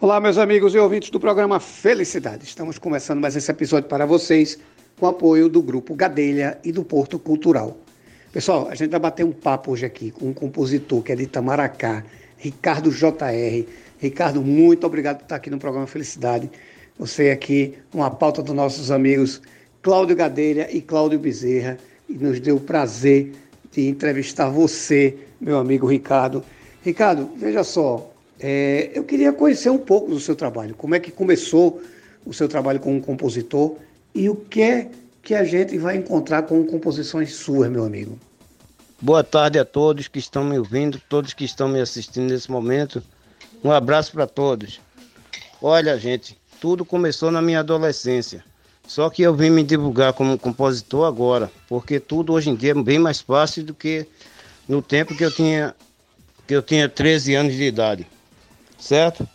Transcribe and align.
Olá, 0.00 0.20
meus 0.20 0.38
amigos 0.38 0.76
e 0.76 0.78
ouvintes 0.78 1.10
do 1.10 1.18
programa 1.18 1.58
Felicidade. 1.58 2.44
Estamos 2.44 2.78
começando 2.78 3.18
mais 3.18 3.34
esse 3.34 3.50
episódio 3.50 3.88
para 3.88 4.06
vocês 4.06 4.56
com 4.96 5.08
apoio 5.08 5.48
do 5.48 5.60
Grupo 5.60 5.92
Gadelha 5.92 6.56
e 6.62 6.70
do 6.70 6.84
Porto 6.84 7.18
Cultural. 7.18 7.76
Pessoal, 8.32 8.68
a 8.70 8.76
gente 8.76 8.92
vai 8.92 9.00
bater 9.00 9.24
um 9.24 9.32
papo 9.32 9.72
hoje 9.72 9.84
aqui 9.84 10.12
com 10.12 10.26
um 10.26 10.32
compositor 10.32 11.02
que 11.02 11.10
é 11.10 11.16
de 11.16 11.24
Itamaracá, 11.24 12.04
Ricardo 12.36 12.92
JR. 12.92 13.66
Ricardo, 13.98 14.40
muito 14.40 14.86
obrigado 14.86 15.16
por 15.16 15.24
estar 15.24 15.34
aqui 15.34 15.50
no 15.50 15.58
programa 15.58 15.88
Felicidade. 15.88 16.48
Você 16.96 17.30
aqui, 17.30 17.74
uma 17.92 18.08
pauta 18.08 18.40
dos 18.40 18.54
nossos 18.54 18.92
amigos 18.92 19.42
Cláudio 19.82 20.14
Gadelha 20.14 20.68
e 20.70 20.80
Cláudio 20.80 21.18
Bezerra. 21.18 21.76
E 22.08 22.12
nos 22.12 22.38
deu 22.38 22.54
o 22.54 22.60
prazer 22.60 23.32
de 23.72 23.88
entrevistar 23.88 24.48
você, 24.48 25.18
meu 25.40 25.58
amigo 25.58 25.88
Ricardo. 25.88 26.44
Ricardo, 26.84 27.28
veja 27.36 27.64
só, 27.64 28.08
é, 28.40 28.90
eu 28.94 29.02
queria 29.04 29.32
conhecer 29.32 29.70
um 29.70 29.78
pouco 29.78 30.10
do 30.10 30.20
seu 30.20 30.36
trabalho, 30.36 30.74
como 30.74 30.94
é 30.94 31.00
que 31.00 31.10
começou 31.10 31.82
o 32.24 32.32
seu 32.32 32.48
trabalho 32.48 32.78
como 32.78 33.00
compositor 33.00 33.76
e 34.14 34.28
o 34.28 34.36
que 34.36 34.62
é 34.62 34.90
que 35.22 35.34
a 35.34 35.44
gente 35.44 35.76
vai 35.76 35.96
encontrar 35.96 36.42
com 36.42 36.64
composições 36.64 37.34
suas, 37.34 37.70
meu 37.70 37.84
amigo. 37.84 38.18
Boa 39.00 39.22
tarde 39.24 39.58
a 39.58 39.64
todos 39.64 40.08
que 40.08 40.18
estão 40.18 40.44
me 40.44 40.58
ouvindo, 40.58 41.00
todos 41.08 41.32
que 41.32 41.44
estão 41.44 41.68
me 41.68 41.80
assistindo 41.80 42.30
nesse 42.30 42.50
momento. 42.50 43.02
Um 43.62 43.70
abraço 43.70 44.12
para 44.12 44.26
todos. 44.26 44.80
Olha, 45.60 45.98
gente, 45.98 46.38
tudo 46.60 46.84
começou 46.84 47.30
na 47.30 47.42
minha 47.42 47.60
adolescência. 47.60 48.44
Só 48.86 49.10
que 49.10 49.22
eu 49.22 49.34
vim 49.34 49.50
me 49.50 49.62
divulgar 49.62 50.12
como 50.12 50.38
compositor 50.38 51.06
agora, 51.06 51.50
porque 51.68 52.00
tudo 52.00 52.32
hoje 52.32 52.50
em 52.50 52.54
dia 52.54 52.70
é 52.70 52.74
bem 52.74 52.98
mais 52.98 53.20
fácil 53.20 53.64
do 53.64 53.74
que 53.74 54.06
no 54.66 54.80
tempo 54.80 55.16
que 55.16 55.24
eu 55.24 55.30
tinha 55.30 55.74
que 56.46 56.54
eu 56.54 56.62
tinha 56.62 56.88
13 56.88 57.34
anos 57.34 57.54
de 57.54 57.64
idade 57.64 58.06
certo? 58.78 59.28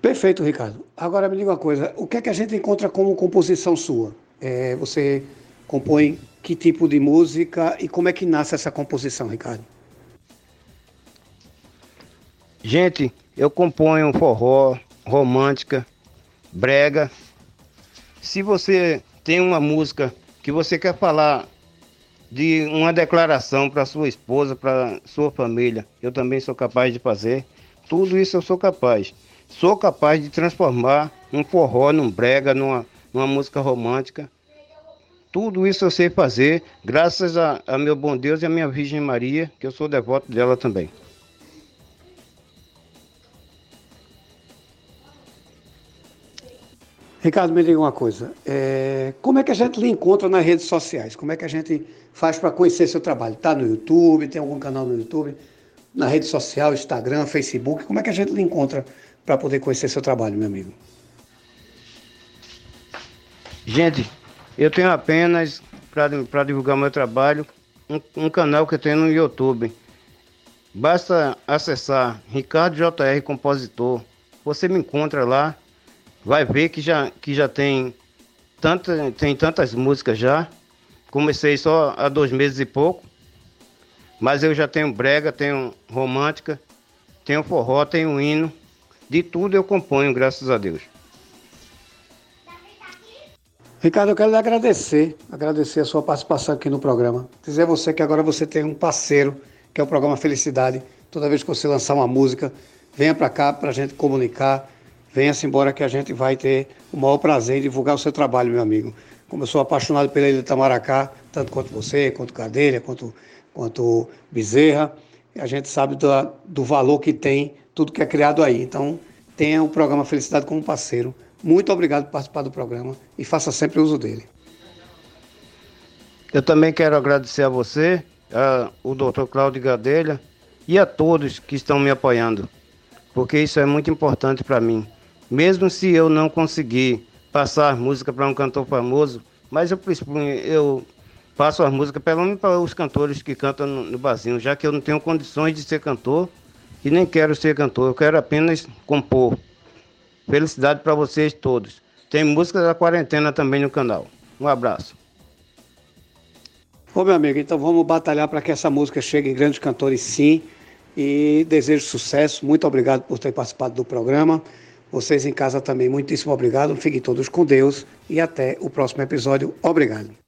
Perfeito, 0.00 0.42
Ricardo. 0.42 0.84
Agora 0.96 1.28
me 1.28 1.36
diga 1.36 1.50
uma 1.50 1.56
coisa: 1.56 1.92
o 1.96 2.06
que 2.06 2.16
é 2.16 2.22
que 2.22 2.30
a 2.30 2.32
gente 2.32 2.56
encontra 2.56 2.88
como 2.88 3.14
composição 3.14 3.76
sua? 3.76 4.14
É, 4.40 4.74
você 4.74 5.22
compõe 5.68 6.18
que 6.42 6.56
tipo 6.56 6.88
de 6.88 6.98
música 6.98 7.76
e 7.78 7.88
como 7.88 8.08
é 8.08 8.12
que 8.12 8.26
nasce 8.26 8.54
essa 8.54 8.70
composição, 8.70 9.28
Ricardo? 9.28 9.64
Gente, 12.64 13.12
eu 13.36 13.50
componho 13.50 14.12
forró, 14.12 14.76
romântica, 15.06 15.86
brega. 16.52 17.10
Se 18.20 18.42
você 18.42 19.02
tem 19.24 19.40
uma 19.40 19.60
música 19.60 20.12
que 20.42 20.50
você 20.50 20.78
quer 20.78 20.96
falar 20.96 21.46
de 22.30 22.66
uma 22.72 22.92
declaração 22.92 23.68
para 23.68 23.84
sua 23.84 24.08
esposa, 24.08 24.56
para 24.56 25.00
sua 25.04 25.30
família, 25.30 25.86
eu 26.00 26.10
também 26.10 26.40
sou 26.40 26.54
capaz 26.54 26.92
de 26.92 26.98
fazer. 26.98 27.44
Tudo 27.88 28.18
isso 28.18 28.36
eu 28.36 28.42
sou 28.42 28.58
capaz. 28.58 29.14
Sou 29.48 29.76
capaz 29.76 30.22
de 30.22 30.28
transformar 30.30 31.12
um 31.32 31.44
forró 31.44 31.92
num 31.92 32.10
brega, 32.10 32.54
numa, 32.54 32.86
numa 33.12 33.26
música 33.26 33.60
romântica. 33.60 34.30
Tudo 35.30 35.66
isso 35.66 35.84
eu 35.84 35.90
sei 35.90 36.10
fazer, 36.10 36.62
graças 36.84 37.36
a, 37.36 37.62
a 37.66 37.78
meu 37.78 37.96
bom 37.96 38.16
Deus 38.16 38.42
e 38.42 38.46
a 38.46 38.50
minha 38.50 38.68
Virgem 38.68 39.00
Maria, 39.00 39.50
que 39.58 39.66
eu 39.66 39.72
sou 39.72 39.88
devoto 39.88 40.30
dela 40.30 40.56
também. 40.56 40.90
Ricardo, 47.22 47.54
me 47.54 47.62
diga 47.62 47.78
uma 47.78 47.92
coisa. 47.92 48.32
É, 48.44 49.14
como 49.22 49.38
é 49.38 49.44
que 49.44 49.52
a 49.52 49.54
gente 49.54 49.78
lhe 49.80 49.88
encontra 49.88 50.28
nas 50.28 50.44
redes 50.44 50.66
sociais? 50.66 51.14
Como 51.14 51.30
é 51.30 51.36
que 51.36 51.44
a 51.44 51.48
gente 51.48 51.86
faz 52.12 52.36
para 52.36 52.50
conhecer 52.50 52.88
seu 52.88 53.00
trabalho? 53.00 53.34
Está 53.34 53.54
no 53.54 53.64
YouTube? 53.64 54.26
Tem 54.26 54.40
algum 54.40 54.58
canal 54.58 54.84
no 54.84 54.98
YouTube? 54.98 55.36
Na 55.94 56.06
rede 56.06 56.26
social, 56.26 56.72
Instagram, 56.72 57.26
Facebook? 57.26 57.84
Como 57.84 57.98
é 57.98 58.02
que 58.02 58.10
a 58.10 58.12
gente 58.12 58.32
lhe 58.32 58.42
encontra 58.42 58.84
para 59.24 59.36
poder 59.36 59.60
conhecer 59.60 59.88
seu 59.88 60.02
trabalho, 60.02 60.36
meu 60.36 60.46
amigo? 60.46 60.72
Gente, 63.64 64.10
eu 64.58 64.70
tenho 64.70 64.90
apenas, 64.90 65.62
para 65.90 66.44
divulgar 66.44 66.76
meu 66.76 66.90
trabalho, 66.90 67.46
um, 67.88 68.00
um, 68.16 68.30
canal 68.30 68.66
que 68.66 68.74
eu 68.74 68.78
tenho 68.78 68.96
no 68.96 69.12
YouTube. 69.12 69.72
Basta 70.74 71.36
acessar 71.46 72.20
Ricardo 72.28 72.76
JR 72.76 73.22
Compositor. 73.22 74.02
Você 74.44 74.66
me 74.66 74.78
encontra 74.78 75.24
lá, 75.24 75.54
vai 76.24 76.44
ver 76.44 76.70
que 76.70 76.80
já, 76.80 77.10
que 77.20 77.34
já 77.34 77.48
tem, 77.48 77.94
tanta, 78.60 79.12
tem 79.12 79.36
tantas 79.36 79.74
músicas 79.74 80.18
já. 80.18 80.48
Comecei 81.10 81.56
só 81.56 81.94
há 81.96 82.08
dois 82.08 82.32
meses 82.32 82.58
e 82.58 82.64
pouco. 82.64 83.04
Mas 84.22 84.44
eu 84.44 84.54
já 84.54 84.68
tenho 84.68 84.92
brega, 84.92 85.32
tenho 85.32 85.74
romântica, 85.90 86.60
tenho 87.24 87.42
forró, 87.42 87.84
tenho 87.84 88.20
hino. 88.20 88.52
De 89.10 89.20
tudo 89.20 89.56
eu 89.56 89.64
componho, 89.64 90.14
graças 90.14 90.48
a 90.48 90.56
Deus. 90.56 90.80
Ricardo, 93.80 94.10
eu 94.10 94.14
quero 94.14 94.30
lhe 94.30 94.36
agradecer, 94.36 95.16
agradecer 95.28 95.80
a 95.80 95.84
sua 95.84 96.04
participação 96.04 96.54
aqui 96.54 96.70
no 96.70 96.78
programa. 96.78 97.28
Dizer 97.44 97.62
a 97.62 97.66
você 97.66 97.92
que 97.92 98.00
agora 98.00 98.22
você 98.22 98.46
tem 98.46 98.62
um 98.62 98.74
parceiro, 98.74 99.34
que 99.74 99.80
é 99.80 99.84
o 99.84 99.88
programa 99.88 100.16
Felicidade. 100.16 100.80
Toda 101.10 101.28
vez 101.28 101.42
que 101.42 101.48
você 101.48 101.66
lançar 101.66 101.94
uma 101.94 102.06
música, 102.06 102.52
venha 102.96 103.16
para 103.16 103.28
cá 103.28 103.52
para 103.52 103.70
a 103.70 103.72
gente 103.72 103.94
comunicar. 103.94 104.70
Venha-se 105.12 105.44
embora 105.48 105.72
que 105.72 105.82
a 105.82 105.88
gente 105.88 106.12
vai 106.12 106.36
ter 106.36 106.68
o 106.92 106.96
maior 106.96 107.18
prazer 107.18 107.58
em 107.58 107.62
divulgar 107.62 107.96
o 107.96 107.98
seu 107.98 108.12
trabalho, 108.12 108.52
meu 108.52 108.62
amigo. 108.62 108.94
Como 109.32 109.44
eu 109.44 109.46
sou 109.46 109.62
apaixonado 109.62 110.10
pela 110.10 110.28
Ilha 110.28 110.36
de 110.36 110.42
Itamaracá, 110.42 111.10
tanto 111.32 111.50
quanto 111.50 111.72
você, 111.72 112.10
quanto 112.10 112.34
Cadeira, 112.34 112.82
quanto 112.82 113.14
quanto 113.54 114.06
Bezerra, 114.30 114.94
a 115.38 115.46
gente 115.46 115.68
sabe 115.68 115.96
do, 115.96 116.06
do 116.44 116.62
valor 116.62 116.98
que 116.98 117.14
tem 117.14 117.54
tudo 117.74 117.92
que 117.92 118.02
é 118.02 118.04
criado 118.04 118.42
aí. 118.42 118.60
Então, 118.60 119.00
tenha 119.34 119.62
o 119.62 119.70
programa 119.70 120.04
Felicidade 120.04 120.44
como 120.44 120.62
parceiro. 120.62 121.14
Muito 121.42 121.72
obrigado 121.72 122.04
por 122.04 122.10
participar 122.10 122.42
do 122.42 122.50
programa 122.50 122.94
e 123.16 123.24
faça 123.24 123.50
sempre 123.50 123.80
uso 123.80 123.96
dele. 123.96 124.26
Eu 126.30 126.42
também 126.42 126.70
quero 126.70 126.94
agradecer 126.94 127.44
a 127.44 127.48
você, 127.48 128.04
a, 128.30 128.70
o 128.82 128.94
doutor 128.94 129.26
Cláudio 129.26 129.62
Gadelha 129.62 130.20
e 130.68 130.78
a 130.78 130.84
todos 130.84 131.38
que 131.38 131.56
estão 131.56 131.80
me 131.80 131.88
apoiando, 131.88 132.46
porque 133.14 133.38
isso 133.38 133.58
é 133.58 133.64
muito 133.64 133.90
importante 133.90 134.44
para 134.44 134.60
mim. 134.60 134.86
Mesmo 135.30 135.70
se 135.70 135.88
eu 135.90 136.10
não 136.10 136.28
conseguir 136.28 137.08
passar 137.32 137.74
música 137.76 138.12
para 138.12 138.28
um 138.28 138.34
cantor 138.34 138.66
famoso, 138.66 139.22
mas 139.50 139.70
eu, 139.70 139.80
eu 140.44 140.84
faço 141.34 141.62
as 141.62 141.72
músicas 141.72 142.02
pelo 142.02 142.22
menos 142.22 142.38
para 142.38 142.60
os 142.60 142.74
cantores 142.74 143.22
que 143.22 143.34
cantam 143.34 143.66
no, 143.66 143.84
no 143.84 143.98
barzinho, 143.98 144.38
já 144.38 144.54
que 144.54 144.66
eu 144.66 144.72
não 144.72 144.80
tenho 144.80 145.00
condições 145.00 145.54
de 145.54 145.62
ser 145.62 145.80
cantor 145.80 146.28
e 146.84 146.90
nem 146.90 147.06
quero 147.06 147.34
ser 147.34 147.54
cantor, 147.54 147.88
eu 147.88 147.94
quero 147.94 148.18
apenas 148.18 148.66
compor. 148.86 149.38
Felicidade 150.28 150.80
para 150.80 150.94
vocês 150.94 151.32
todos. 151.32 151.80
Tem 152.10 152.22
música 152.22 152.60
da 152.62 152.74
quarentena 152.74 153.32
também 153.32 153.62
no 153.62 153.70
canal. 153.70 154.06
Um 154.38 154.46
abraço. 154.46 154.94
Ô 156.94 157.04
meu 157.04 157.14
amigo, 157.14 157.38
então 157.38 157.58
vamos 157.58 157.86
batalhar 157.86 158.28
para 158.28 158.42
que 158.42 158.52
essa 158.52 158.68
música 158.68 159.00
chegue 159.00 159.30
em 159.30 159.34
grandes 159.34 159.58
cantores 159.58 160.02
sim. 160.02 160.42
E 160.94 161.46
desejo 161.48 161.86
sucesso. 161.86 162.44
Muito 162.44 162.66
obrigado 162.66 163.02
por 163.02 163.18
ter 163.18 163.32
participado 163.32 163.74
do 163.74 163.84
programa. 163.84 164.42
Vocês 164.92 165.24
em 165.24 165.32
casa 165.32 165.58
também, 165.58 165.88
muitíssimo 165.88 166.34
obrigado. 166.34 166.76
Fiquem 166.76 167.00
todos 167.00 167.28
com 167.28 167.46
Deus 167.46 167.86
e 168.10 168.20
até 168.20 168.58
o 168.60 168.68
próximo 168.68 169.02
episódio. 169.02 169.54
Obrigado. 169.62 170.21